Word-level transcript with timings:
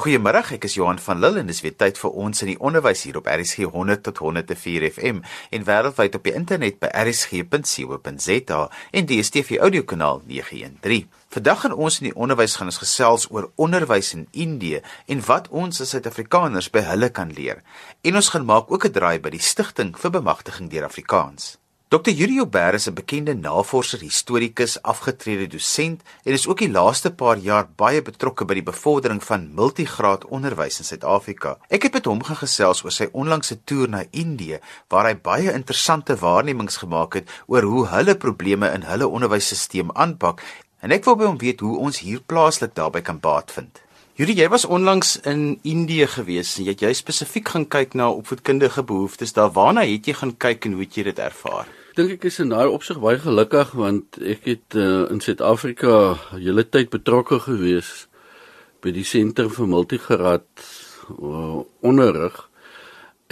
Goeiemôre, 0.00 0.40
ek 0.56 0.62
is 0.64 0.78
Johan 0.78 0.96
van 0.96 1.18
Lille 1.20 1.42
en 1.42 1.48
dis 1.50 1.58
weer 1.60 1.74
tyd 1.76 1.98
vir 2.00 2.14
ons 2.22 2.38
in 2.40 2.48
die 2.48 2.60
onderwys 2.64 3.02
hier 3.04 3.18
op 3.20 3.26
RSG 3.28 3.66
100 3.68 4.00
tot 4.06 4.22
104 4.24 4.86
FM 4.86 5.18
en 5.52 5.66
wêreldwyd 5.66 6.16
op 6.16 6.24
die 6.24 6.32
internet 6.38 6.78
by 6.80 6.88
rsg.co.za 7.02 8.62
en 8.96 9.10
die 9.10 9.20
DStv 9.20 9.60
audiokanaal 9.60 10.22
913. 10.24 11.04
Vandag 11.36 11.60
gaan 11.66 11.76
ons 11.76 12.00
in 12.00 12.08
die 12.08 12.16
onderwys 12.16 12.56
gaan 12.56 12.72
ons 12.72 12.80
gesels 12.80 13.28
oor 13.28 13.50
onderwys 13.60 14.14
in 14.16 14.24
Indië 14.32 14.80
en 15.12 15.20
wat 15.28 15.52
ons 15.52 15.84
as 15.84 15.92
Suid-Afrikaners 15.92 16.72
by 16.72 16.86
hulle 16.88 17.12
kan 17.12 17.36
leer. 17.36 17.60
En 18.00 18.16
ons 18.16 18.32
gaan 18.32 18.48
maak 18.48 18.72
ook 18.72 18.88
'n 18.88 18.96
draai 18.96 19.18
by 19.20 19.36
die 19.36 19.48
stigting 19.52 19.92
vir 19.92 20.16
bemagtiging 20.16 20.72
deur 20.72 20.88
Afrikaans. 20.88 21.58
Dr. 21.90 22.12
Yuri 22.14 22.38
Ober 22.40 22.74
is 22.74 22.86
'n 22.86 22.94
bekende 22.94 23.34
navorser, 23.34 24.00
historikus, 24.00 24.82
afgetrede 24.82 25.46
dosent 25.46 26.02
en 26.24 26.32
is 26.32 26.46
ook 26.46 26.58
die 26.58 26.70
laaste 26.70 27.10
paar 27.10 27.36
jaar 27.36 27.66
baie 27.76 28.02
betrokke 28.02 28.44
by 28.44 28.54
die 28.54 28.62
bevordering 28.62 29.24
van 29.24 29.54
multigraad 29.54 30.24
onderwys 30.24 30.78
in 30.78 30.84
Suid-Afrika. 30.84 31.58
Ek 31.68 31.82
het 31.82 31.92
met 31.92 32.04
hom 32.04 32.22
gesels 32.22 32.84
oor 32.84 32.92
sy 32.92 33.08
onlangse 33.12 33.58
toer 33.64 33.88
na 33.88 34.04
Indië 34.10 34.60
waar 34.88 35.06
hy 35.06 35.14
baie 35.14 35.52
interessante 35.52 36.16
waarnemings 36.16 36.76
gemaak 36.76 37.14
het 37.14 37.28
oor 37.46 37.62
hoe 37.62 37.86
hulle 37.86 38.14
probleme 38.14 38.70
in 38.70 38.82
hulle 38.82 39.08
onderwysstelsel 39.08 39.90
aanpak 39.94 40.42
en 40.80 40.92
ek 40.92 41.04
wil 41.04 41.16
by 41.16 41.24
hom 41.24 41.38
weet 41.38 41.60
hoe 41.60 41.78
ons 41.78 41.98
hier 41.98 42.20
plaaslik 42.20 42.74
daarbey 42.74 43.02
kan 43.02 43.18
baat 43.18 43.50
vind. 43.50 43.82
Yuri, 44.14 44.34
jy 44.34 44.48
was 44.48 44.64
onlangs 44.64 45.16
in 45.26 45.58
Indië 45.62 46.06
gewees 46.06 46.54
en 46.58 46.64
jy 46.64 46.70
het 46.70 46.80
jy 46.80 46.92
spesifiek 46.92 47.48
gaan 47.48 47.66
kyk 47.66 47.94
na 47.94 48.10
opvoedkundige 48.10 48.82
behoeftes 48.82 49.32
daar. 49.32 49.50
Waarna 49.50 49.82
het 49.82 50.06
jy 50.06 50.14
gaan 50.14 50.36
kyk 50.36 50.64
en 50.64 50.72
hoe 50.72 50.82
het 50.86 50.94
jy 50.94 51.02
dit 51.02 51.18
ervaar? 51.18 51.79
Dink 51.96 52.12
ek 52.14 52.28
is 52.28 52.38
in 52.42 52.52
daai 52.52 52.70
opsig 52.70 53.00
baie 53.02 53.18
gelukkig 53.18 53.72
want 53.78 54.18
ek 54.22 54.44
het 54.46 54.76
uh, 54.78 55.08
in 55.10 55.18
Suid-Afrika 55.24 55.94
hele 56.36 56.62
tyd 56.62 56.90
betrokke 56.92 57.40
gewees 57.42 58.06
by 58.84 58.92
die 58.94 59.06
sentrum 59.06 59.50
vir 59.50 59.70
multigraad 59.70 60.46
uh, 61.16 61.64
onderrig 61.82 62.36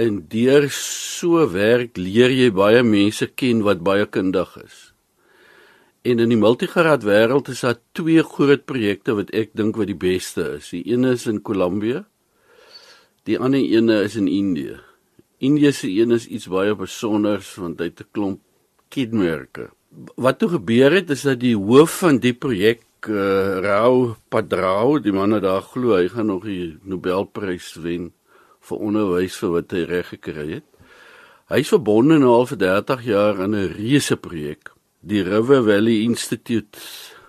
en 0.03 0.21
deur 0.33 0.67
so 0.75 1.45
werk 1.53 2.01
leer 2.01 2.35
jy 2.35 2.49
baie 2.55 2.83
mense 2.83 3.29
ken 3.39 3.63
wat 3.67 3.85
baie 3.87 4.07
kundig 4.07 4.51
is. 4.65 4.77
En 6.07 6.23
in 6.23 6.31
die 6.31 6.41
multigraad 6.41 7.07
wêreld 7.07 7.51
is 7.55 7.63
daar 7.67 7.79
twee 7.99 8.23
groot 8.23 8.67
projekte 8.67 9.15
wat 9.19 9.31
ek 9.35 9.55
dink 9.59 9.79
wat 9.79 9.91
die 9.91 9.99
beste 9.99 10.45
is. 10.59 10.71
Die 10.75 10.85
een 10.87 11.07
is 11.07 11.27
in 11.31 11.43
Kolumbie. 11.43 12.05
Die 13.27 13.39
ander 13.39 13.63
een 13.63 13.91
is 13.99 14.17
in 14.17 14.31
Indië. 14.31 14.79
Indië 15.39 15.73
se 15.73 15.91
een 15.91 16.15
is 16.15 16.27
iets 16.27 16.51
baie 16.51 16.75
besonders 16.75 17.55
want 17.59 17.79
hy 17.79 17.91
het 17.91 18.01
'n 18.03 18.11
klomp 18.11 18.43
kenmerke. 18.89 19.71
Wat 20.17 20.39
toe 20.39 20.49
gebeur 20.57 20.93
het 20.93 21.11
is 21.11 21.25
dat 21.27 21.41
die 21.41 21.57
hoof 21.57 21.99
van 22.03 22.21
die 22.23 22.35
projek 22.35 22.85
uh, 23.09 23.59
Rao 23.65 24.17
Padrao, 24.29 24.99
die 25.03 25.13
man 25.13 25.37
wat 25.37 25.45
daar 25.47 25.63
glo 25.63 25.97
hy 25.97 26.09
gaan 26.13 26.31
nog 26.33 26.45
die 26.45 26.77
Nobelprys 26.83 27.75
wen 27.83 28.11
vir 28.69 28.83
onderwys 28.85 29.39
vir 29.41 29.55
wat 29.55 29.73
hy 29.73 29.85
reg 29.89 30.13
gekry 30.15 30.49
het. 30.59 30.67
Hy 31.49 31.63
is 31.65 31.73
verbonde 31.73 32.19
nou 32.21 32.35
al 32.35 32.49
vir 32.51 32.61
30 32.61 33.05
jaar 33.09 33.41
aan 33.41 33.55
'n 33.57 33.73
reuse 33.73 34.17
projek, 34.17 34.73
die 35.01 35.23
River 35.23 35.63
Valley 35.65 36.03
Institute 36.05 36.79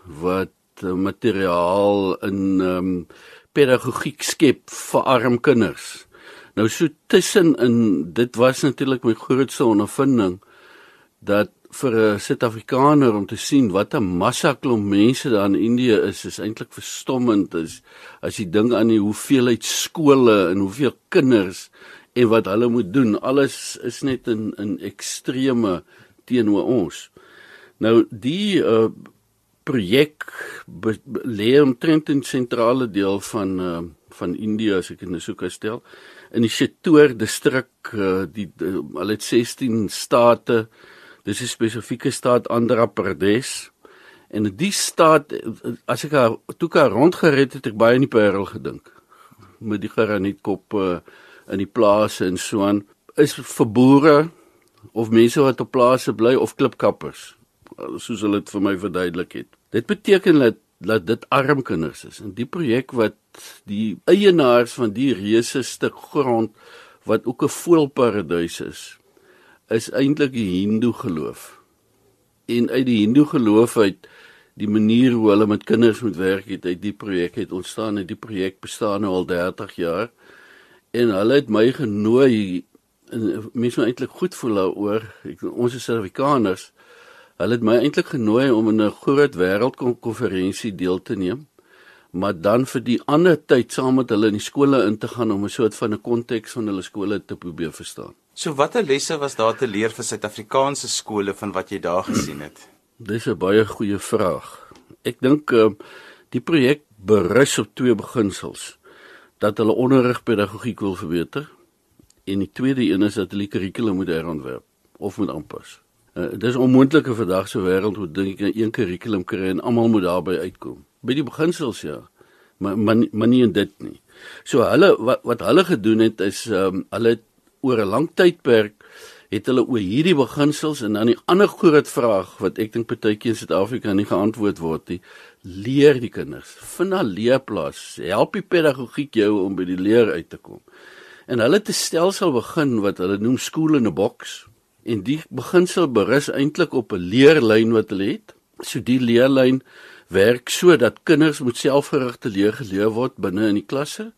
wat 0.03 0.83
uh, 0.83 0.93
materiaal 0.93 2.17
in 2.27 2.59
um, 2.59 3.07
pedagogiek 3.53 4.21
skep 4.23 4.69
vir 4.69 5.03
arm 5.07 5.39
kinders. 5.39 6.05
Nou 6.55 6.67
so 6.67 6.87
tussen 7.07 7.55
in 7.55 8.11
dit 8.13 8.35
was 8.35 8.61
natuurlik 8.61 9.03
my 9.03 9.13
grootste 9.13 9.65
ondervinding 9.65 10.41
dat 11.19 11.51
vir 11.71 11.93
'n 11.93 12.19
Suid-Afrikaner 12.19 13.13
om 13.13 13.25
te 13.25 13.37
sien 13.37 13.69
wat 13.71 13.93
'n 13.93 14.17
massa 14.17 14.53
klomp 14.53 14.85
mense 14.85 15.29
daar 15.29 15.45
in 15.45 15.55
Indië 15.55 15.97
is, 16.09 16.25
is 16.25 16.39
eintlik 16.39 16.73
verstommend 16.73 17.55
as 17.55 17.81
as 18.21 18.37
jy 18.37 18.49
dink 18.49 18.73
aan 18.73 18.87
die 18.87 18.99
hoeveelheid 18.99 19.63
skole 19.63 20.49
en 20.49 20.59
hoeveel 20.59 20.95
kinders 21.09 21.69
en 22.13 22.27
wat 22.27 22.45
hulle 22.45 22.67
moet 22.69 22.93
doen. 22.93 23.21
Alles 23.21 23.77
is 23.83 24.01
net 24.01 24.27
in 24.27 24.53
in 24.57 24.79
extreme 24.79 25.83
teenoor 26.25 26.65
ons. 26.65 27.09
Nou 27.77 28.05
die 28.09 28.63
uh, 28.63 28.89
projek 29.63 30.25
lê 31.23 31.61
omtrent 31.61 32.09
in 32.09 32.23
sentrale 32.23 32.89
deel 32.89 33.19
van 33.19 33.59
uh, 33.59 33.81
van 34.09 34.35
Indië 34.35 34.73
as 34.73 34.91
ek 34.91 35.01
in 35.01 35.15
'n 35.15 35.21
soek 35.21 35.43
stel 35.47 35.83
in 36.33 36.41
die 36.41 36.49
Chittor 36.49 37.13
distrik 37.17 37.93
uh, 37.93 38.25
die 38.25 38.49
uh, 38.61 38.81
al 38.95 39.13
het 39.13 39.23
16 39.23 39.89
state 39.89 40.67
Dis 41.29 41.41
'n 41.41 41.47
spesifieke 41.47 42.11
staat 42.11 42.49
Andhra 42.49 42.85
Pradesh. 42.85 43.69
En 44.29 44.43
die 44.55 44.71
staat 44.71 45.33
as 45.85 46.03
ek 46.05 46.13
toe 46.57 46.69
ka 46.69 46.87
rondgered 46.89 47.53
het, 47.53 47.67
ek 47.67 47.77
baie 47.77 47.95
in 47.95 48.05
die 48.07 48.15
Parel 48.17 48.45
gedink. 48.45 48.89
Met 49.59 49.81
die 49.81 49.89
granietkop 49.89 50.73
uh, 50.73 50.99
in 51.49 51.57
die 51.61 51.69
plase 51.69 52.25
en 52.25 52.37
so 52.37 52.65
aan 52.65 52.81
is 53.15 53.33
vir 53.33 53.67
boere 53.67 54.29
of 54.93 55.09
mense 55.09 55.41
wat 55.41 55.61
op 55.61 55.71
plase 55.71 56.13
bly 56.13 56.33
of 56.35 56.55
klipkappers 56.55 57.35
soos 57.97 58.21
hulle 58.25 58.41
dit 58.41 58.49
vir 58.49 58.61
my 58.61 58.75
verduidelik 58.79 59.33
het. 59.33 59.47
Dit 59.71 59.85
beteken 59.85 60.39
dat 60.39 60.57
dat 60.79 61.05
dit 61.07 61.25
arm 61.29 61.61
kinders 61.61 62.05
is. 62.07 62.21
En 62.23 62.31
die 62.33 62.47
projek 62.47 62.93
wat 62.95 63.17
die 63.67 63.99
eienaars 64.07 64.77
van 64.79 64.93
die 64.95 65.11
reuse 65.13 65.61
stuk 65.67 65.97
grond 66.13 66.55
wat 67.03 67.25
ook 67.25 67.43
'n 67.43 67.51
voelparadys 67.51 68.61
is, 68.61 68.98
is 69.69 69.89
eintlik 69.93 70.33
die 70.33 70.47
Hindoe 70.49 70.93
geloof. 70.93 71.59
En 72.49 72.69
uit 72.69 72.85
die 72.85 72.99
Hindoe 73.03 73.25
geloof 73.25 73.77
uit 73.77 74.07
die 74.59 74.69
manier 74.69 75.13
hoe 75.15 75.29
hulle 75.29 75.47
met 75.47 75.63
kinders 75.63 76.01
moet 76.01 76.17
werk 76.17 76.49
het 76.49 76.65
uit 76.65 76.81
die 76.81 76.93
projek 76.93 77.37
het 77.39 77.51
ontstaan 77.51 78.01
en 78.01 78.07
die 78.09 78.17
projek 78.17 78.59
bestaan 78.59 79.05
nou 79.05 79.13
al 79.21 79.25
30 79.25 79.75
jaar. 79.75 80.09
En 80.91 81.13
hulle 81.13 81.37
het 81.39 81.49
my 81.49 81.69
genooi 81.73 82.65
en 83.09 83.49
mens 83.53 83.75
moet 83.75 83.85
eintlik 83.85 84.17
goed 84.21 84.35
voel 84.35 84.57
daaroor. 84.59 85.05
Ons 85.49 85.75
is 85.77 85.83
Suid-Afrikaners. 85.83 86.71
Hulle 87.41 87.57
het 87.57 87.63
my 87.65 87.77
eintlik 87.81 88.11
genooi 88.13 88.49
om 88.51 88.69
in 88.69 88.81
'n 88.81 88.91
groot 89.01 89.35
wêreldkonferensie 89.35 90.75
deel 90.75 91.01
te 91.01 91.15
neem 91.15 91.48
maar 92.11 92.41
dan 92.41 92.65
vir 92.65 92.81
die 92.81 92.97
ander 93.05 93.37
tyd 93.37 93.73
saam 93.73 93.99
met 93.99 94.09
hulle 94.09 94.31
in 94.31 94.37
die 94.39 94.43
skole 94.43 94.81
in 94.87 94.97
te 94.97 95.07
gaan 95.07 95.31
om 95.31 95.43
'n 95.45 95.49
soort 95.49 95.75
van 95.75 95.93
'n 95.93 96.01
konteks 96.01 96.51
van 96.51 96.67
hulle 96.67 96.81
skole 96.81 97.25
te 97.25 97.35
probeer 97.35 97.71
verstaan. 97.71 98.13
So 98.33 98.53
watter 98.53 98.83
lesse 98.83 99.17
was 99.17 99.35
daar 99.35 99.57
te 99.57 99.67
leer 99.67 99.89
vir 99.89 100.03
Suid-Afrikaanse 100.03 100.87
skole 100.87 101.33
van 101.33 101.51
wat 101.51 101.69
jy 101.69 101.79
daar 101.79 102.03
gesien 102.03 102.41
het? 102.41 102.67
Dis 102.97 103.27
'n 103.27 103.37
baie 103.37 103.65
goeie 103.65 103.99
vraag. 103.99 104.71
Ek 105.03 105.19
dink 105.19 105.51
uh, 105.51 105.69
die 106.29 106.41
projek 106.41 106.81
berus 106.95 107.59
op 107.59 107.67
twee 107.73 107.95
beginsels. 107.95 108.77
Dat 109.37 109.57
hulle 109.57 109.71
onderrig 109.71 110.23
pedagogiek 110.23 110.79
wil 110.79 110.95
verbeter 110.95 111.49
en 112.23 112.39
die 112.39 112.51
tweede 112.53 112.81
een 112.81 113.01
is 113.01 113.13
dat 113.13 113.31
hulle 113.31 113.47
kurrikulum 113.47 113.95
moet 113.95 114.07
herontwerp 114.07 114.63
of 114.97 115.17
moet 115.17 115.29
aanpas. 115.29 115.79
Uh, 116.13 116.29
dis 116.37 116.55
onmoontlik 116.55 117.05
vir 117.05 117.15
vandag 117.15 117.47
se 117.47 117.59
wêreld 117.59 117.95
hoe 117.95 118.11
dink 118.11 118.41
ek 118.41 118.55
een 118.55 118.71
kurrikulum 118.71 119.23
kry 119.23 119.49
en 119.49 119.61
almal 119.61 119.87
moet 119.87 120.03
daarbey 120.03 120.39
uitkom. 120.39 120.85
By 121.01 121.13
die 121.13 121.23
beginsels 121.23 121.81
ja. 121.81 122.01
Maar 122.59 122.77
maar, 122.77 122.95
maar 123.11 123.27
nie 123.27 123.43
in 123.43 123.53
dit 123.55 123.71
nie. 123.79 123.99
So 124.43 124.63
hulle 124.67 124.95
wat 124.97 125.23
wat 125.23 125.41
hulle 125.47 125.63
gedoen 125.65 125.99
het 125.99 126.21
is 126.21 126.45
um, 126.45 126.85
hulle 126.89 127.15
het 127.15 127.25
oor 127.61 127.81
'n 127.81 127.91
lang 127.93 128.09
tydperk 128.15 128.75
het 129.29 129.45
hulle 129.45 129.61
oor 129.61 129.81
hierdie 129.81 130.15
beginsels 130.17 130.81
en 130.85 130.95
dan 130.97 131.11
die 131.11 131.17
ander 131.29 131.47
groot 131.47 131.87
vraag 131.87 132.31
wat 132.41 132.57
ek 132.61 132.73
dink 132.73 132.87
partykeer 132.89 133.35
in 133.35 133.37
Suid-Afrika 133.37 133.93
nie 133.93 134.07
geantwoord 134.09 134.61
word 134.63 134.89
nie, 134.89 135.01
leer 135.45 135.99
die 136.01 136.09
kinders. 136.09 136.49
Vind 136.77 136.93
'n 136.93 137.05
leerplaas. 137.05 137.99
Help 138.01 138.33
die 138.33 138.41
pedagogiek 138.41 139.13
jou 139.13 139.45
om 139.45 139.55
by 139.55 139.65
die 139.65 139.77
leer 139.77 140.11
uit 140.11 140.29
te 140.29 140.37
kom. 140.37 140.61
En 141.27 141.39
hulle 141.39 141.61
het 141.61 141.69
'n 141.69 141.73
stelsel 141.73 142.31
begin 142.33 142.81
wat 142.81 142.97
hulle 142.97 143.17
noem 143.17 143.37
school 143.37 143.75
in 143.75 143.85
a 143.85 143.91
box 143.91 144.47
en 144.83 145.03
die 145.03 145.21
beginsel 145.29 145.87
berus 145.87 146.29
eintlik 146.29 146.73
op 146.73 146.91
'n 146.93 146.97
leerlyn 147.13 147.71
wat 147.71 147.89
hulle 147.89 148.11
het. 148.17 148.33
So 148.61 148.79
die 148.79 148.99
leerlyn 148.99 149.61
werk 150.09 150.49
sodat 150.49 151.03
kinders 151.05 151.39
moet 151.45 151.57
selfgerigte 151.57 152.29
leer 152.33 152.55
geleer 152.57 152.93
word 152.95 153.17
binne 153.21 153.51
in 153.51 153.59
die 153.59 153.67
klasse 153.69 154.09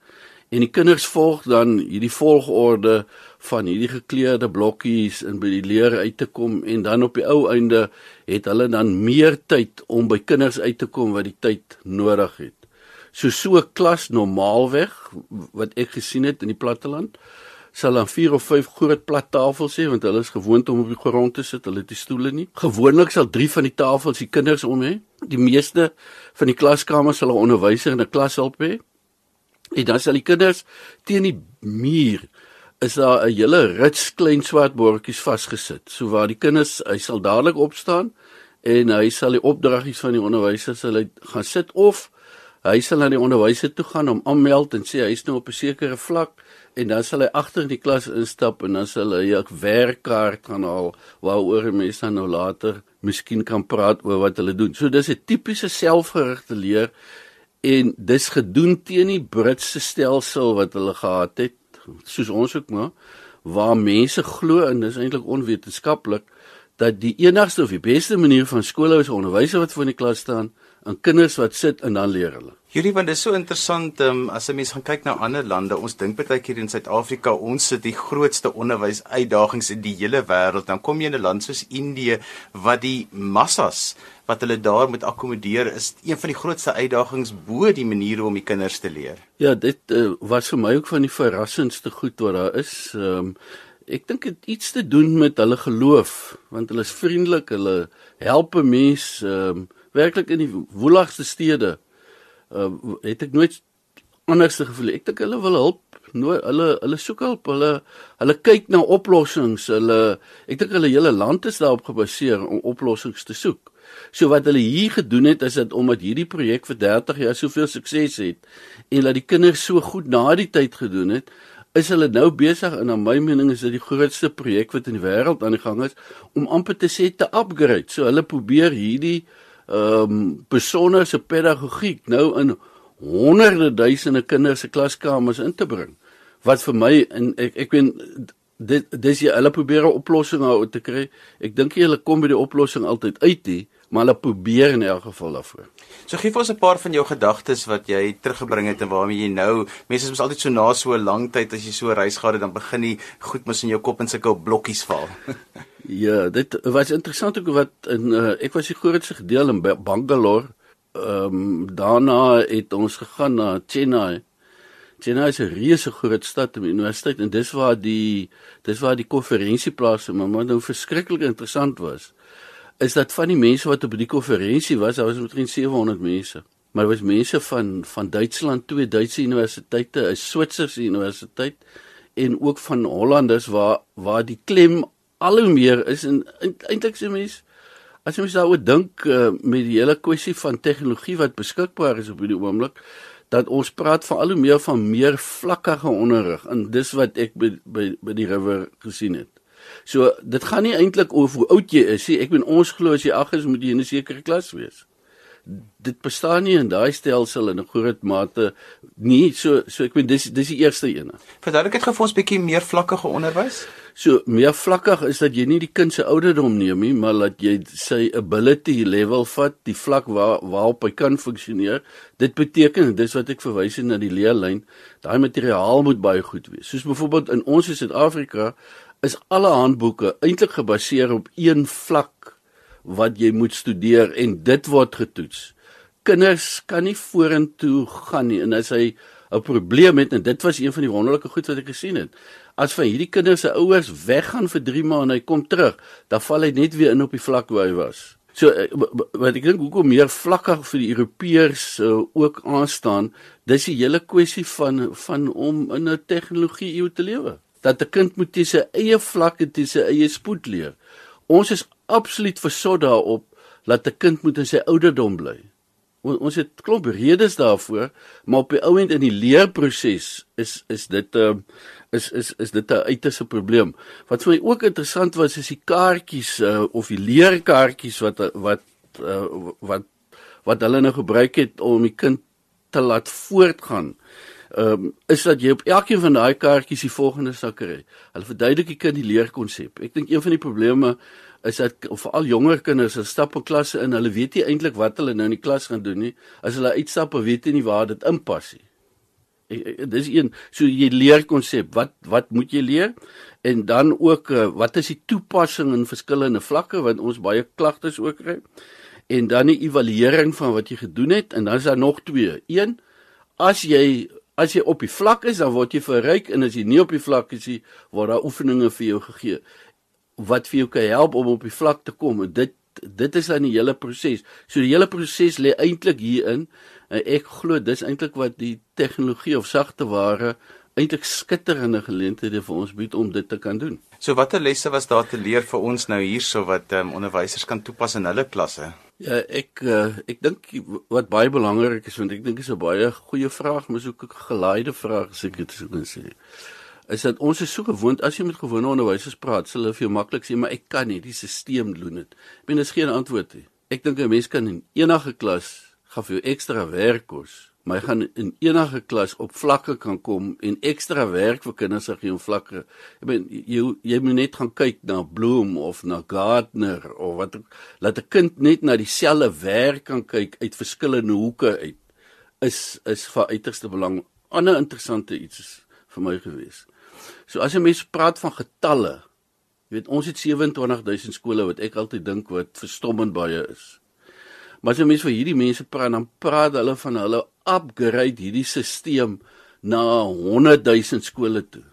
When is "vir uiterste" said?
373.05-373.69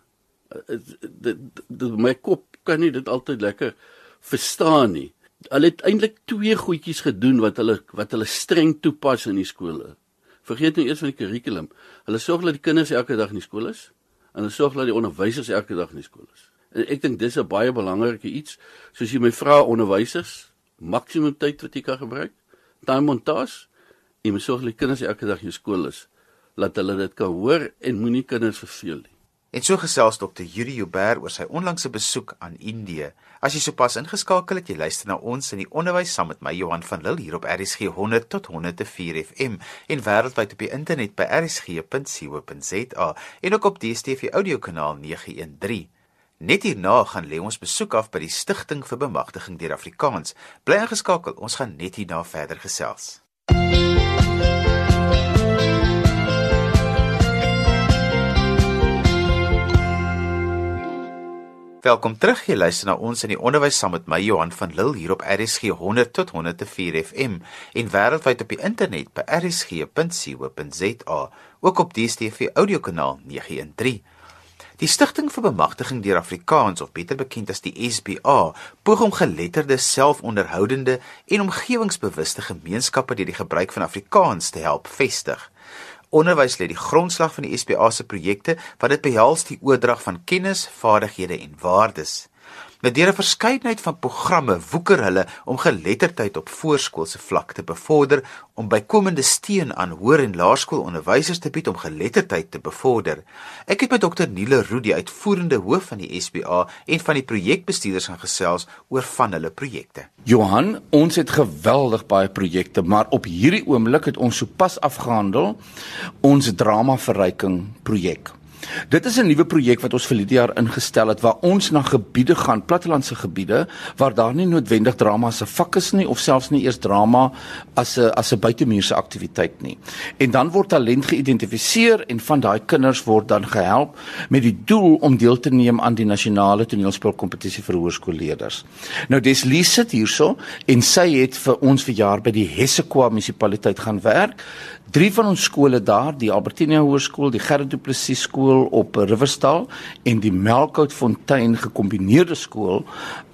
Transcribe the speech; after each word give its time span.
Eh, 0.49 0.79
dit 1.11 1.97
my 1.97 2.15
kop 2.15 2.59
kan 2.65 2.81
nie 2.81 2.93
dit 2.93 3.09
altyd 3.09 3.41
lekker 3.45 3.75
verstaan 4.21 4.93
nie. 4.97 5.09
Hulle 5.49 5.71
het 5.71 5.85
eintlik 5.87 6.19
twee 6.29 6.57
goedjies 6.59 7.05
gedoen 7.07 7.41
wat 7.41 7.61
hulle 7.61 7.79
wat 7.97 8.13
hulle 8.17 8.29
streng 8.29 8.77
toepas 8.83 9.29
in 9.31 9.39
die 9.41 9.49
skole. 9.49 9.95
Vergeet 10.49 10.77
nou 10.77 10.87
eers 10.89 11.03
van 11.05 11.13
die 11.13 11.19
kurrikulum. 11.19 11.71
Hulle 12.09 12.21
sorg 12.21 12.45
dat 12.45 12.59
die 12.59 12.65
kinders 12.65 12.93
elke 12.93 13.17
dag 13.17 13.33
in 13.33 13.41
die 13.41 13.47
skool 13.47 13.71
is 13.71 13.89
en 14.35 14.45
hulle 14.45 14.55
sorg 14.55 14.77
dat 14.77 14.89
die 14.89 14.97
onderwysers 14.97 15.51
elke 15.53 15.77
dag 15.77 15.93
in 15.95 16.03
die 16.03 16.07
skool 16.07 16.27
is. 16.35 16.49
En 16.77 16.85
ek 16.85 17.03
dink 17.03 17.19
dis 17.19 17.39
'n 17.39 17.49
baie 17.49 17.73
belangrike 17.73 18.29
iets. 18.29 18.59
Soos 18.93 19.13
jy 19.13 19.21
my 19.21 19.33
vra 19.33 19.63
onderwysers, 19.63 20.53
maksimum 20.79 21.37
tyd 21.37 21.63
wat 21.63 21.75
jy 21.75 21.83
kan 21.83 21.99
gebruik. 21.99 22.33
Time 22.85 23.11
on 23.11 23.23
task 23.23 23.68
jy 24.23 24.33
moet 24.35 24.45
sorg 24.45 24.65
dat 24.65 24.73
die 24.73 24.81
kinders 24.81 25.05
elke 25.07 25.29
dag 25.29 25.43
in 25.43 25.55
skool 25.55 25.89
is, 25.91 26.07
laat 26.59 26.77
hulle 26.77 26.97
dit 26.99 27.15
kan 27.15 27.33
hoor 27.33 27.71
en 27.79 28.03
moenie 28.03 28.27
kinders 28.27 28.59
verveel 28.65 29.03
nie. 29.05 29.19
En 29.51 29.65
so 29.65 29.79
gesels 29.81 30.19
dokter 30.21 30.45
Yuri 30.45 30.75
Uber 30.83 31.23
oor 31.23 31.33
sy 31.33 31.47
onlangse 31.49 31.89
besoek 31.89 32.35
aan 32.45 32.59
Indië. 32.61 33.15
As 33.41 33.55
jy 33.57 33.63
sopas 33.65 33.97
ingeskakel 33.97 34.61
het, 34.61 34.69
jy 34.69 34.77
luister 34.77 35.09
na 35.09 35.17
ons 35.17 35.55
in 35.57 35.63
die 35.63 35.71
onderwys 35.73 36.13
saam 36.13 36.29
met 36.29 36.43
my 36.45 36.53
Johan 36.53 36.85
van 36.85 37.01
Lille 37.07 37.25
hier 37.25 37.39
op 37.39 37.47
RSG 37.49 37.89
100 37.97 38.29
tot 38.29 38.51
104 38.53 39.23
FM 39.23 39.57
en 39.89 40.05
wêreldwyd 40.05 40.53
op 40.53 40.65
die 40.65 40.73
internet 40.77 41.15
by 41.17 41.25
rsg.co.za 41.39 43.09
en 43.41 43.57
ook 43.57 43.71
op 43.71 43.81
DStv 43.81 44.35
audiokanaal 44.37 45.01
913. 45.01 45.89
Net 46.39 46.69
hierna 46.69 47.01
gaan 47.09 47.27
lê 47.27 47.41
ons 47.41 47.59
besoek 47.59 47.97
af 47.99 48.13
by 48.13 48.21
die 48.27 48.31
Stichting 48.31 48.85
vir 48.87 49.01
Bemagtiging 49.01 49.57
deur 49.59 49.79
Afrikaans. 49.81 50.37
Bly 50.69 50.85
ingeskakel, 50.85 51.41
ons 51.41 51.57
gaan 51.57 51.79
net 51.81 51.97
hierna 51.97 52.21
verder 52.23 52.61
gesels. 52.61 53.17
Welkom 61.89 62.19
terug. 62.21 62.43
Jy 62.45 62.53
luister 62.59 62.91
na 62.91 62.99
ons 63.01 63.23
in 63.25 63.31
die 63.33 63.39
onderwys 63.41 63.79
saam 63.81 63.95
met 63.95 64.09
my 64.13 64.19
Johan 64.21 64.51
van 64.53 64.75
Lille 64.77 64.99
hier 64.99 65.15
op 65.15 65.23
RSG 65.25 65.71
100 65.79 66.11
tot 66.19 66.35
104 66.35 66.99
FM 67.01 67.39
en 67.81 67.89
wêreldwyd 67.95 68.45
op 68.45 68.51
die 68.53 68.59
internet 68.69 69.09
by 69.17 69.25
rsg.co.za, 69.39 71.21
ook 71.65 71.81
op 71.81 71.95
DStv 71.97 72.51
audiokanaal 72.53 73.17
913. 73.25 74.03
Die 74.83 74.91
Stichting 74.91 75.33
vir 75.33 75.47
Bemagtiging 75.49 76.03
deur 76.05 76.21
Afrikaans 76.21 76.85
of 76.85 76.93
beter 76.93 77.17
bekend 77.17 77.49
as 77.55 77.65
die 77.65 77.73
SBA, 77.89 78.53
poog 78.85 79.07
om 79.09 79.15
geletterde, 79.17 79.81
selfonderhoudende 79.81 80.99
en 81.25 81.47
omgewingsbewuste 81.49 82.45
gemeenskappe 82.51 83.17
deur 83.17 83.33
die 83.33 83.41
gebruik 83.41 83.73
van 83.73 83.89
Afrikaans 83.89 84.53
te 84.53 84.61
help 84.67 84.93
vestig. 84.93 85.41
Onderwys 86.11 86.57
lê 86.57 86.71
die 86.71 86.79
grondslag 86.79 87.35
van 87.35 87.45
die 87.45 87.57
SPA 87.59 87.91
se 87.93 88.07
projekte 88.09 88.57
wat 88.81 88.95
dit 88.95 89.03
behels 89.05 89.45
die 89.45 89.59
oordrag 89.61 90.01
van 90.03 90.23
kennis, 90.25 90.65
vaardighede 90.81 91.37
en 91.37 91.57
waardes. 91.61 92.28
Met 92.81 92.95
deur 92.95 93.09
'n 93.09 93.15
verskeidenheid 93.15 93.81
van 93.81 93.99
programme 93.99 94.59
woeker 94.71 95.03
hulle 95.03 95.27
om 95.45 95.57
geletterdheid 95.59 96.37
op 96.37 96.49
voorskoolse 96.49 97.19
vlak 97.19 97.53
te 97.53 97.63
bevorder, 97.63 98.23
om 98.55 98.69
bykomende 98.69 99.23
steun 99.23 99.77
aan 99.77 99.91
hoër 99.91 100.21
en 100.21 100.37
laerskoolonderwysers 100.37 101.39
te 101.39 101.51
bied 101.51 101.69
om 101.69 101.77
geletterdheid 101.77 102.51
te 102.51 102.59
bevorder. 102.59 103.23
Ek 103.67 103.81
het 103.81 103.91
met 103.91 104.01
Dr. 104.01 104.29
Niele 104.31 104.63
Roo, 104.63 104.81
die 104.81 104.95
uitvoerende 104.95 105.57
hoof 105.57 105.85
van 105.85 105.99
die 105.99 106.21
SBA 106.21 106.69
en 106.87 107.01
van 107.01 107.15
die 107.15 107.23
projekbestuurders 107.23 108.07
gaan 108.07 108.19
gesels 108.19 108.67
oor 108.89 109.03
van 109.03 109.33
hulle 109.33 109.51
projekte. 109.51 110.09
Johan, 110.23 110.81
ons 110.91 111.17
het 111.17 111.31
geweldig 111.31 112.07
baie 112.07 112.29
projekte, 112.29 112.83
maar 112.83 113.07
op 113.11 113.25
hierdie 113.25 113.67
oomblik 113.67 114.05
het 114.05 114.17
ons 114.17 114.37
sopas 114.37 114.81
afgehandel 114.81 115.61
ons 116.21 116.55
drama 116.55 116.97
verryking 116.97 117.67
projek. 117.83 118.38
Dit 118.89 119.07
is 119.07 119.19
'n 119.19 119.27
nuwe 119.27 119.45
projek 119.45 119.81
wat 119.81 119.93
ons 119.93 120.07
vir 120.07 120.17
hierdie 120.17 120.39
jaar 120.39 120.57
ingestel 120.57 121.09
het 121.09 121.21
waar 121.21 121.37
ons 121.41 121.71
na 121.71 121.83
gebiede 121.83 122.35
gaan, 122.35 122.65
plattelandse 122.65 123.15
gebiede 123.15 123.67
waar 123.97 124.15
daar 124.15 124.35
nie 124.35 124.47
noodwendig 124.47 124.95
drama 124.95 125.31
se 125.31 125.47
vak 125.47 125.77
is 125.77 125.93
nie 125.93 126.09
of 126.09 126.19
selfs 126.19 126.51
nie 126.51 126.63
eers 126.65 126.79
drama 126.79 127.33
as 127.75 127.99
'n 127.99 128.11
as 128.17 128.33
'n 128.33 128.39
buitemuurse 128.39 128.95
aktiwiteit 128.95 129.63
nie. 129.63 129.79
En 130.17 130.31
dan 130.31 130.51
word 130.51 130.69
talent 130.69 131.07
geïdentifiseer 131.07 132.05
en 132.07 132.21
van 132.21 132.41
daai 132.41 132.61
kinders 132.67 133.05
word 133.05 133.29
dan 133.29 133.47
gehelp 133.47 133.99
met 134.29 134.43
die 134.43 134.57
doel 134.65 134.95
om 134.95 135.17
deel 135.17 135.41
te 135.41 135.51
neem 135.51 135.81
aan 135.81 135.95
die 135.95 136.07
nasionale 136.07 136.67
toneelspelkompetisie 136.67 137.63
vir 137.63 137.75
hoërskoolleerders. 137.75 138.65
Nou 139.09 139.21
Deslies 139.21 139.73
sit 139.73 139.91
hierso 139.91 140.37
en 140.67 140.83
sy 140.83 141.09
het 141.21 141.37
vir 141.37 141.57
ons 141.61 141.85
vir 141.85 141.95
jaar 141.95 142.21
by 142.21 142.31
die 142.31 142.47
Hessequa 142.47 143.09
munisipaliteit 143.09 143.79
gaan 143.79 144.01
werk. 144.01 144.43
Drie 144.89 145.11
van 145.13 145.27
ons 145.29 145.43
skole 145.45 145.83
daar, 145.85 146.15
die 146.17 146.31
Albertina 146.33 146.79
Hoërskool, 146.81 147.29
die 147.35 147.43
Gerrit 147.43 147.69
Du 147.69 147.77
Plessis 147.77 148.23
skool 148.25 148.63
op 148.73 148.97
Riverstal 148.97 149.67
en 150.09 150.21
die 150.25 150.33
Melkoutfontein 150.33 151.59
gekombineerde 151.61 152.37
skool 152.39 152.85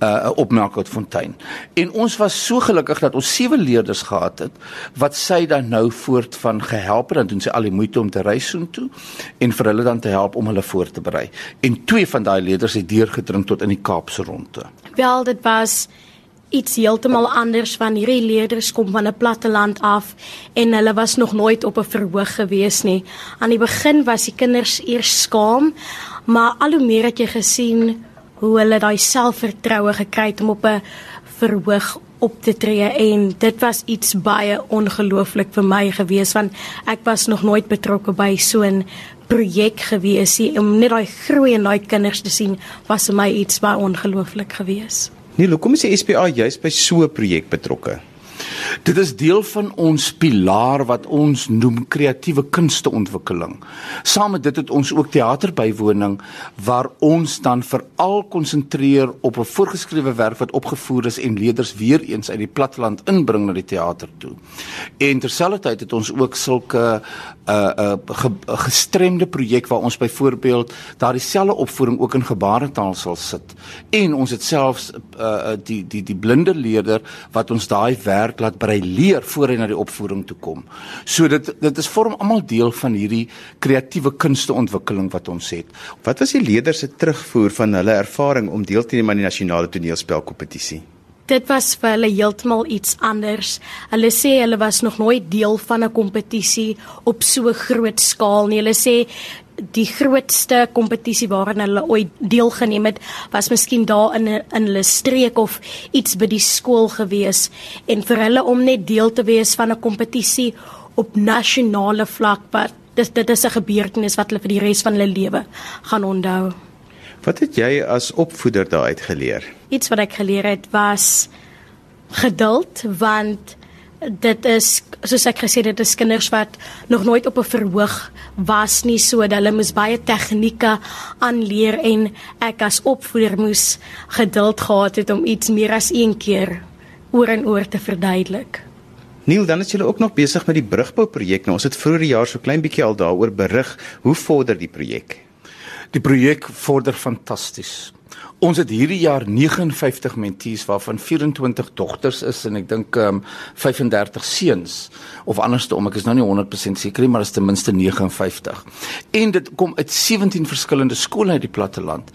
uh 0.02 0.32
op 0.34 0.50
Melkoutfontein. 0.50 1.36
En 1.78 1.92
ons 1.92 2.16
was 2.18 2.34
so 2.46 2.58
gelukkig 2.64 2.98
dat 3.04 3.14
ons 3.14 3.28
sewe 3.36 3.58
leerders 3.60 4.02
gehad 4.08 4.42
het 4.42 4.56
wat 4.98 5.14
sy 5.14 5.44
dan 5.46 5.68
nou 5.70 5.92
voort 5.94 6.34
van 6.42 6.62
gehelp 6.62 7.12
het 7.14 7.22
en 7.22 7.30
doen 7.30 7.44
sy 7.44 7.52
al 7.54 7.68
die 7.68 7.74
moeite 7.74 8.00
om 8.02 8.10
te 8.10 8.24
reis 8.26 8.48
soontoe 8.50 8.88
en 9.38 9.54
vir 9.54 9.70
hulle 9.70 9.86
dan 9.86 10.02
te 10.02 10.10
help 10.10 10.34
om 10.40 10.50
hulle 10.50 10.62
voor 10.62 10.90
te 10.90 11.04
berei. 11.04 11.28
En 11.62 11.78
twee 11.84 12.08
van 12.08 12.26
daai 12.26 12.40
leerders 12.42 12.74
het 12.80 12.88
deurgedring 12.88 13.46
tot 13.46 13.62
in 13.62 13.70
die 13.76 13.82
Kaapse 13.82 14.26
ronde. 14.26 14.66
Wel, 14.98 15.24
dit 15.24 15.38
was 15.46 15.86
iets 16.54 16.76
heeltemal 16.78 17.26
anders 17.32 17.74
van 17.80 17.96
hierdie 17.98 18.22
leerders 18.22 18.70
kom 18.72 18.90
van 18.94 19.06
'n 19.08 19.16
platte 19.18 19.50
land 19.50 19.80
af 19.80 20.14
en 20.52 20.74
hulle 20.74 20.94
was 20.94 21.16
nog 21.16 21.32
nooit 21.32 21.64
op 21.64 21.78
'n 21.78 21.90
verhoog 21.94 22.34
gewees 22.34 22.82
nie. 22.82 23.04
Aan 23.38 23.50
die 23.50 23.58
begin 23.58 24.04
was 24.04 24.24
die 24.24 24.34
kinders 24.34 24.80
eers 24.86 25.22
skaam, 25.22 25.74
maar 26.24 26.54
al 26.58 26.70
hoe 26.70 26.86
meer 26.86 27.04
het 27.04 27.18
jy 27.18 27.26
gesien 27.26 28.04
hoe 28.34 28.58
hulle 28.58 28.78
daai 28.78 28.98
selfvertroue 28.98 29.92
gekry 29.92 30.26
het 30.26 30.40
om 30.40 30.50
op 30.50 30.64
'n 30.64 30.82
verhoog 31.38 31.98
op 32.18 32.42
te 32.42 32.56
tree 32.56 32.88
en 32.88 33.32
dit 33.38 33.60
was 33.60 33.82
iets 33.84 34.14
baie 34.14 34.60
ongelooflik 34.68 35.48
vir 35.50 35.64
my 35.64 35.90
gewees 35.90 36.32
want 36.32 36.52
ek 36.86 37.02
was 37.04 37.26
nog 37.26 37.42
nooit 37.42 37.68
betrokke 37.68 38.12
by 38.12 38.36
so 38.36 38.62
'n 38.62 38.84
projek 39.26 39.80
gewees 39.80 40.38
nie 40.38 40.58
om 40.58 40.78
net 40.78 40.90
daai 40.90 41.06
groei 41.06 41.52
in 41.54 41.62
daai 41.62 41.78
kinders 41.78 42.20
te 42.20 42.30
sien 42.30 42.58
was 42.86 43.06
vir 43.06 43.14
my 43.14 43.28
iets 43.28 43.60
baie 43.60 43.76
ongelooflik 43.76 44.52
geweest 44.52 45.23
Nee, 45.34 45.48
hoekom 45.50 45.74
is 45.74 45.82
die 45.82 45.96
SPA 45.98 46.28
juist 46.30 46.60
by 46.62 46.70
so 46.70 47.02
'n 47.02 47.10
projek 47.10 47.48
betrokke? 47.50 47.98
Dit 48.82 48.96
is 48.96 49.16
deel 49.16 49.42
van 49.42 49.72
ons 49.80 50.12
pilaar 50.12 50.84
wat 50.88 51.06
ons 51.06 51.48
noem 51.48 51.84
kreatiewe 51.88 52.44
kunsteontwikkeling. 52.44 53.56
Saam 54.02 54.34
met 54.36 54.42
dit 54.42 54.56
het 54.56 54.70
ons 54.70 54.92
ook 54.94 55.10
teaterbywoning 55.10 56.18
waar 56.64 56.90
ons 56.98 57.40
dan 57.44 57.62
veral 57.62 58.24
konsentreer 58.32 59.12
op 59.20 59.38
'n 59.38 59.44
voorgeskrewe 59.44 60.14
werk 60.14 60.38
wat 60.38 60.52
opgevoer 60.52 61.06
is 61.06 61.18
en 61.18 61.38
leerders 61.38 61.74
weer 61.74 62.00
eens 62.00 62.30
uit 62.30 62.38
die 62.38 62.46
platteland 62.46 63.02
inbring 63.04 63.46
na 63.46 63.52
die 63.52 63.64
teater 63.64 64.08
toe. 64.18 64.32
En 64.98 65.18
terselfdertyd 65.18 65.80
het 65.80 65.92
ons 65.92 66.12
ook 66.12 66.34
sulke 66.34 67.00
'n 67.46 67.50
uh, 67.50 67.70
'n 67.76 67.80
uh, 67.80 67.92
ge, 68.06 68.30
gestremde 68.46 69.26
projek 69.26 69.66
waar 69.66 69.78
ons 69.78 69.96
byvoorbeeld 69.96 70.72
daardie 70.96 71.20
selfe 71.20 71.54
opvoering 71.54 72.00
ook 72.00 72.14
in 72.14 72.24
gebaretaal 72.24 72.94
sal 72.94 73.16
sit. 73.16 73.54
En 73.90 74.14
ons 74.14 74.30
het 74.30 74.42
selfs 74.42 74.90
uh, 75.18 75.52
die 75.64 75.86
die 75.86 76.02
die 76.02 76.16
blinde 76.16 76.54
leerder 76.54 77.00
wat 77.32 77.50
ons 77.50 77.66
daai 77.66 77.96
werk 78.02 78.40
laat 78.40 78.53
brei 78.58 78.80
leer 78.80 79.22
voor 79.22 79.48
hy 79.48 79.58
na 79.60 79.66
die 79.66 79.78
opvoering 79.78 80.24
toe 80.26 80.36
kom. 80.40 80.64
So 81.04 81.28
dit 81.28 81.52
dit 81.60 81.78
is 81.78 81.90
vorm 81.90 82.16
almal 82.18 82.42
deel 82.46 82.72
van 82.72 82.94
hierdie 82.94 83.28
kreatiewe 83.58 84.14
kunsteontwikkeling 84.16 85.10
wat 85.12 85.28
ons 85.28 85.50
het. 85.50 85.66
Wat 86.04 86.18
was 86.20 86.32
die 86.32 86.42
leerders 86.42 86.84
se 86.84 86.88
terugvoer 86.88 87.50
van 87.50 87.74
hulle 87.74 88.00
ervaring 88.00 88.50
om 88.50 88.64
deel 88.64 88.84
te 88.84 88.96
neem 88.96 89.10
aan 89.10 89.22
die 89.22 89.30
nasionale 89.30 89.68
toneelspelkompetisie? 89.68 90.82
dit 91.30 91.46
was 91.48 91.72
vir 91.80 91.94
hulle 91.94 92.10
heeltemal 92.12 92.66
iets 92.72 92.98
anders. 93.04 93.56
Hulle 93.92 94.10
sê 94.12 94.36
hulle 94.42 94.58
was 94.60 94.82
nog 94.84 94.98
nooit 95.00 95.30
deel 95.32 95.56
van 95.58 95.84
'n 95.84 95.92
kompetisie 95.92 96.76
op 97.04 97.22
so 97.22 97.52
groot 97.52 98.00
skaal 98.00 98.46
nie. 98.46 98.60
Hulle 98.60 98.76
sê 98.76 99.08
die 99.56 99.86
grootste 99.86 100.68
kompetisie 100.72 101.28
waaraan 101.28 101.60
hulle 101.64 101.84
ooit 101.86 102.10
deelgeneem 102.18 102.88
het, 102.90 103.00
was 103.30 103.50
miskien 103.52 103.84
daar 103.86 104.14
in 104.18 104.26
in 104.26 104.66
hulle 104.66 104.82
streek 104.82 105.38
of 105.38 105.60
iets 105.92 106.16
by 106.16 106.26
die 106.26 106.42
skool 106.42 106.88
gewees 106.88 107.50
en 107.86 108.02
vir 108.02 108.22
hulle 108.26 108.44
om 108.44 108.64
net 108.64 108.86
deel 108.86 109.12
te 109.12 109.24
wees 109.24 109.54
van 109.54 109.70
'n 109.70 109.80
kompetisie 109.80 110.54
op 110.94 111.16
nasionale 111.16 112.06
vlak 112.06 112.40
wat 112.50 112.72
dit 112.94 113.14
dit 113.14 113.30
is 113.30 113.44
'n 113.44 113.50
gebeurtenis 113.50 114.16
wat 114.16 114.30
hulle 114.30 114.40
vir 114.40 114.48
die 114.48 114.60
res 114.60 114.82
van 114.82 114.92
hulle 114.92 115.12
lewe 115.12 115.44
gaan 115.82 116.04
onthou. 116.04 116.52
Wat 117.24 117.38
het 117.38 117.56
jy 117.56 117.82
as 117.82 118.12
opvoeder 118.12 118.68
daaruit 118.68 119.00
geleer? 119.00 119.44
Iets 119.68 119.88
wat 119.88 119.98
ek 119.98 120.12
geleer 120.12 120.44
het 120.44 120.66
was 120.70 121.28
geduld 122.10 122.84
want 122.98 123.56
dit 124.10 124.44
is 124.44 124.82
soos 125.04 125.26
ek 125.26 125.44
gesê 125.44 125.62
dit 125.64 125.80
is 125.80 125.94
kinders 125.96 126.28
wat 126.32 126.56
nog 126.88 127.04
nooit 127.04 127.26
op 127.26 127.38
'n 127.38 127.44
verhoog 127.44 128.10
was 128.36 128.84
nie 128.84 128.98
so 128.98 129.20
dat 129.20 129.38
hulle 129.38 129.52
moes 129.52 129.72
baie 129.72 129.98
tegnieke 129.98 130.78
aanleer 131.18 131.78
en 131.78 132.12
ek 132.40 132.62
as 132.62 132.80
opvoeder 132.82 133.36
moes 133.38 133.78
geduld 134.08 134.60
gehad 134.60 134.96
het 134.96 135.10
om 135.10 135.26
iets 135.26 135.48
meer 135.48 135.72
as 135.72 135.90
een 135.92 136.16
keer 136.16 136.62
oor 137.10 137.28
en 137.28 137.46
oor 137.46 137.68
te 137.68 137.78
verduidelik. 137.78 138.62
Neil, 139.24 139.46
dan 139.46 139.60
is 139.60 139.70
julle 139.70 139.86
ook 139.86 139.98
nog 139.98 140.12
besig 140.12 140.46
met 140.46 140.54
die 140.54 140.66
brugbou 140.68 141.06
projek. 141.06 141.46
Nou 141.46 141.56
ons 141.56 141.64
het 141.64 141.76
vroeër 141.76 142.02
jaar 142.02 142.26
so 142.26 142.38
klein 142.38 142.60
bietjie 142.60 142.84
al 142.84 142.96
daaroor 142.96 143.32
berig. 143.32 143.78
Hoe 144.02 144.14
vorder 144.14 144.58
die 144.58 144.68
projek? 144.68 145.20
Die 145.90 146.00
projek 146.00 146.44
vorder 146.44 146.92
fantasties. 146.92 147.92
Ons 148.44 148.58
het 148.60 148.68
hierdie 148.68 148.98
jaar 149.00 149.24
59 149.24 150.18
mentees 150.20 150.66
waarvan 150.68 150.98
24 151.00 151.70
dogters 151.78 152.18
is 152.28 152.42
en 152.44 152.58
ek 152.58 152.66
dink 152.68 152.96
um, 153.00 153.22
35 153.56 154.24
seuns 154.28 154.74
of 155.24 155.38
andersom 155.40 155.88
ek 155.88 155.96
is 155.96 156.04
nou 156.04 156.12
nie 156.18 156.26
100% 156.26 156.76
seker 156.76 157.06
nie 157.06 157.08
maar 157.14 157.24
dit 157.24 157.30
is 157.30 157.32
ten 157.38 157.46
minste 157.48 157.72
59. 157.72 158.60
En 159.16 159.32
dit 159.32 159.48
kom 159.56 159.72
uit 159.78 159.88
17 159.88 160.44
verskillende 160.50 160.98
skole 160.98 161.38
uit 161.38 161.46
die 161.46 161.52
platteland. 161.56 162.10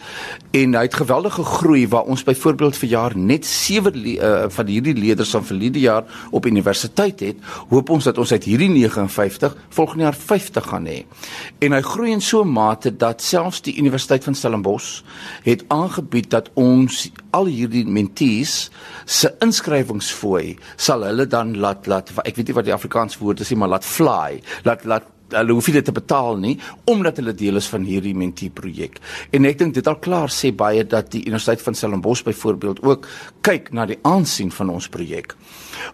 En 0.54 0.78
hy 0.78 0.84
het 0.86 1.00
geweldige 1.00 1.48
groei 1.48 1.88
waar 1.90 2.06
ons 2.06 2.22
byvoorbeeld 2.28 2.78
vir 2.78 2.94
jaar 2.94 3.18
net 3.18 3.50
7 3.50 3.98
uh, 3.98 4.30
van 4.54 4.70
hierdie 4.70 4.94
leerders 5.00 5.34
van 5.34 5.48
verlede 5.50 5.82
jaar 5.82 6.06
op 6.30 6.46
universiteit 6.46 7.26
het, 7.26 7.42
hoop 7.74 7.90
ons 7.90 8.06
dat 8.06 8.22
ons 8.22 8.36
uit 8.36 8.46
hierdie 8.52 8.70
59 8.76 9.58
volgende 9.80 10.06
jaar 10.06 10.22
50 10.30 10.70
gaan 10.76 10.86
hê. 10.86 11.02
En 11.66 11.74
hy 11.74 11.82
groei 11.90 12.14
in 12.14 12.22
so 12.22 12.46
'n 12.46 12.54
mate 12.54 12.94
dat 12.94 13.26
selfs 13.26 13.66
die 13.66 13.78
Universiteit 13.82 14.24
van 14.24 14.36
Stellenbosch 14.36 15.02
het 15.44 15.66
aangebied 15.68 16.19
aangebied 16.20 16.30
dat 16.32 16.50
ons 16.56 17.10
al 17.32 17.48
hierdie 17.48 17.86
mentees 17.86 18.70
se 19.06 19.30
inskrywingsfooi 19.42 20.58
sal 20.78 21.04
hulle 21.04 21.28
dan 21.28 21.58
laat 21.58 21.88
laat 21.88 22.12
ek 22.26 22.36
weet 22.36 22.50
nie 22.50 22.56
wat 22.56 22.66
die 22.66 22.74
Afrikaans 22.74 23.20
woord 23.20 23.42
is 23.42 23.52
nie 23.52 23.60
maar 23.60 23.70
laat 23.70 23.86
fly 23.86 24.42
laat 24.66 24.86
laat 24.86 25.06
hulle 25.34 25.54
hoef 25.54 25.70
dit 25.72 25.86
te 25.86 25.92
betaal 25.92 26.38
nie 26.38 26.58
omdat 26.90 27.18
hulle 27.22 27.34
deel 27.34 27.60
is 27.60 27.68
van 27.70 27.84
hierdie 27.86 28.16
mentee 28.16 28.50
projek. 28.50 29.00
En 29.32 29.46
ek 29.46 29.60
dink 29.60 29.74
dit 29.74 29.88
al 29.88 30.00
klaar 30.02 30.30
sê 30.34 30.52
baie 30.56 30.84
dat 30.84 31.12
die 31.12 31.26
Universiteit 31.26 31.62
van 31.62 31.76
Stellenbosch 31.76 32.26
byvoorbeeld 32.26 32.84
ook 32.84 33.08
kyk 33.42 33.72
na 33.74 33.86
die 33.86 34.00
aansien 34.04 34.52
van 34.52 34.70
ons 34.70 34.90
projek. 34.90 35.36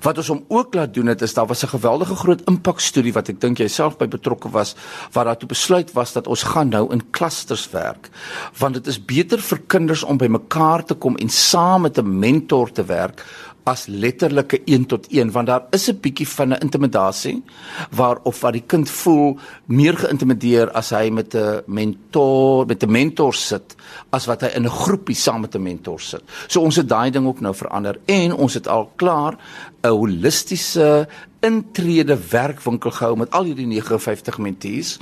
Wat 0.01 0.17
ons 0.17 0.31
hom 0.33 0.43
ook 0.49 0.75
laat 0.75 0.93
doen 0.93 1.11
het 1.11 1.21
is 1.21 1.33
daar 1.33 1.47
was 1.47 1.63
'n 1.63 1.75
geweldige 1.75 2.15
groot 2.15 2.41
impakstudie 2.47 3.13
wat 3.13 3.29
ek 3.29 3.39
dink 3.39 3.59
jy 3.59 3.67
self 3.67 3.97
by 3.97 4.07
betrokke 4.07 4.49
was 4.49 4.75
waar 5.11 5.25
daartoe 5.25 5.49
besluit 5.49 5.93
was 5.93 6.13
dat 6.13 6.27
ons 6.27 6.43
gaan 6.43 6.69
nou 6.69 6.91
in 6.93 7.01
klusters 7.11 7.69
werk 7.71 8.09
want 8.59 8.73
dit 8.73 8.87
is 8.87 9.05
beter 9.05 9.39
vir 9.39 9.59
kinders 9.67 10.03
om 10.03 10.17
by 10.17 10.27
mekaar 10.27 10.85
te 10.85 10.95
kom 10.95 11.15
en 11.15 11.29
saam 11.29 11.81
met 11.81 11.97
'n 11.97 12.19
mentor 12.19 12.71
te 12.71 12.83
werk 12.83 13.23
as 13.65 13.87
letterlike 13.89 14.61
1 14.65 14.85
tot 14.85 15.07
1 15.09 15.31
want 15.33 15.47
daar 15.49 15.63
is 15.73 15.89
'n 15.89 15.99
bietjie 16.01 16.27
van 16.27 16.53
'n 16.53 16.61
intimidasie 16.61 17.43
waar 17.91 18.17
of 18.23 18.41
wat 18.41 18.53
die 18.53 18.63
kind 18.67 18.89
voel 18.89 19.37
meer 19.65 19.97
geïntimideer 19.97 20.71
as 20.71 20.89
hy 20.89 21.09
met 21.09 21.35
'n 21.35 21.63
mentor 21.65 22.65
met 22.65 22.83
'n 22.83 22.91
mentor 22.91 23.33
sit 23.33 23.75
as 24.09 24.25
wat 24.25 24.41
hy 24.41 24.47
in 24.55 24.65
'n 24.65 24.69
groepie 24.69 25.15
saam 25.15 25.41
met 25.41 25.55
'n 25.55 25.63
mentor 25.63 25.99
sit. 25.99 26.23
So 26.47 26.61
ons 26.61 26.75
het 26.75 26.89
daai 26.89 27.11
ding 27.11 27.27
ook 27.27 27.41
nou 27.41 27.55
verander 27.55 27.99
en 28.05 28.33
ons 28.33 28.53
het 28.53 28.67
al 28.67 28.91
klaar 28.95 29.37
'n 29.83 29.87
holistiese 29.87 31.07
intrede 31.43 32.17
werkwinkel 32.31 32.91
gehou 32.91 33.15
met 33.17 33.31
al 33.35 33.49
hierdie 33.49 33.67
59 33.67 34.37
mentees 34.37 34.95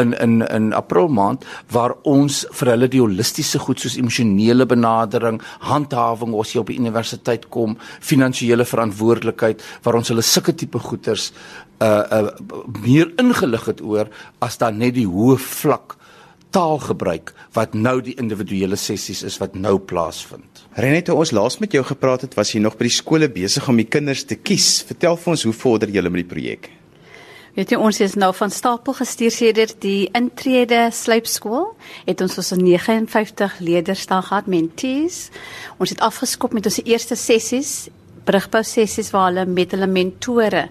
in 0.00 0.12
in 0.18 0.40
in 0.46 0.72
April 0.72 1.08
maand 1.08 1.44
waar 1.70 1.94
ons 2.08 2.42
vir 2.50 2.72
hulle 2.74 2.88
die 2.88 3.00
holistiese 3.02 3.58
goed 3.58 3.80
soos 3.80 3.96
emosionele 4.00 4.66
benadering, 4.66 5.40
handhawing 5.60 6.34
as 6.40 6.52
jy 6.54 6.60
op 6.60 6.72
die 6.72 6.78
universiteit 6.80 7.48
kom, 7.48 7.76
finansiële 8.00 8.64
verantwoordelikheid 8.64 9.62
waar 9.82 10.00
ons 10.00 10.12
hulle 10.12 10.22
sulke 10.26 10.54
tipe 10.54 10.78
goeders 10.78 11.32
uh 11.82 12.04
uh 12.10 12.28
meer 12.82 13.10
ingelig 13.18 13.66
het 13.66 13.82
oor 13.82 14.08
as 14.40 14.58
dan 14.58 14.78
net 14.78 14.94
die 14.94 15.08
hoë 15.08 15.38
vlak 15.38 15.96
taalgebruik 16.52 17.32
wat 17.56 17.74
nou 17.74 17.98
die 18.04 18.14
individuele 18.20 18.76
sessies 18.80 19.22
is 19.26 19.38
wat 19.42 19.56
nou 19.56 19.78
plaasvind. 19.78 20.66
Renet, 20.76 21.06
toe 21.08 21.16
ons 21.18 21.32
laas 21.34 21.58
met 21.62 21.72
jou 21.72 21.82
gepraat 21.84 22.26
het, 22.26 22.36
was 22.38 22.52
jy 22.54 22.62
nog 22.62 22.78
by 22.78 22.88
die 22.88 22.94
skole 22.94 23.28
besig 23.32 23.66
om 23.68 23.80
die 23.80 23.88
kinders 23.88 24.26
te 24.28 24.38
kies. 24.38 24.82
Vertel 24.88 25.18
vir 25.20 25.34
ons 25.34 25.44
hoe 25.48 25.56
vorder 25.56 25.92
julle 25.92 26.12
met 26.12 26.24
die 26.24 26.32
projek? 26.34 26.70
Weet 27.52 27.74
jy 27.74 27.76
ons 27.84 27.98
is 28.00 28.14
nou 28.16 28.30
van 28.32 28.52
stapel 28.52 28.96
gestuur 28.96 29.32
sedert 29.34 29.74
die 29.84 30.06
intrede 30.16 30.86
sluipskool 30.96 31.74
het 32.06 32.22
ons 32.24 32.38
ons 32.40 32.54
59 32.56 33.58
leerders 33.60 34.06
daar 34.08 34.24
gehad 34.24 34.48
mentees. 34.48 35.26
Ons 35.76 35.92
het 35.92 36.00
afgeskop 36.00 36.56
met 36.56 36.68
ons 36.70 36.80
eerste 36.86 37.18
sessies 37.20 37.90
brugbou 38.24 38.62
sessies 38.62 39.10
waar 39.10 39.30
hulle 39.30 39.46
met 39.46 39.70
hulle 39.74 39.86
mentore 39.86 40.68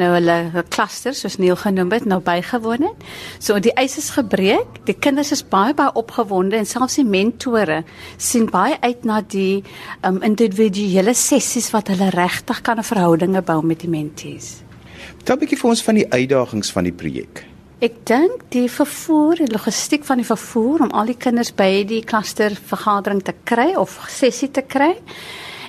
nou 0.00 0.10
hulle 0.16 0.64
klusters 0.74 1.22
soos 1.22 1.36
Neil 1.38 1.56
genoem 1.58 1.92
het 1.94 2.06
nou 2.08 2.20
bygewoon 2.24 2.88
het. 2.88 3.06
So 3.42 3.58
die 3.62 3.72
ys 3.80 3.96
is 4.00 4.10
gebreek. 4.16 4.80
Die 4.88 4.96
kinders 4.98 5.32
is 5.34 5.44
baie 5.46 5.74
baie 5.76 5.94
opgewonde 5.98 6.58
en 6.58 6.68
selfs 6.68 6.98
die 6.98 7.06
mentore 7.06 7.82
sien 8.16 8.48
baie 8.50 8.78
uit 8.82 9.06
na 9.06 9.20
die 9.22 9.62
um, 10.02 10.20
individuele 10.26 11.14
sessies 11.14 11.70
wat 11.74 11.92
hulle 11.92 12.10
regtig 12.14 12.62
kan 12.62 12.78
'n 12.78 12.90
verhoudinge 12.90 13.42
bou 13.42 13.62
met 13.62 13.80
die 13.80 13.90
mentees. 13.90 14.62
Vertel 15.18 15.36
'n 15.36 15.40
bietjie 15.40 15.58
vir 15.58 15.70
ons 15.70 15.82
van 15.82 15.94
die 15.94 16.10
uitdagings 16.10 16.72
van 16.72 16.84
die 16.84 16.92
projek. 16.92 17.44
Ek 17.80 18.06
dink 18.06 18.44
die 18.50 18.68
vervoer, 18.68 19.36
die 19.36 19.52
logistiek 19.52 20.04
van 20.04 20.16
die 20.16 20.26
vervoer 20.26 20.80
om 20.80 20.90
al 20.90 21.06
die 21.06 21.18
kinders 21.18 21.52
by 21.52 21.84
die 21.84 22.04
kluster 22.04 22.50
vergadering 22.50 23.22
te 23.22 23.34
kry 23.44 23.74
of 23.74 23.98
sessie 24.08 24.50
te 24.50 24.62
kry. 24.62 24.96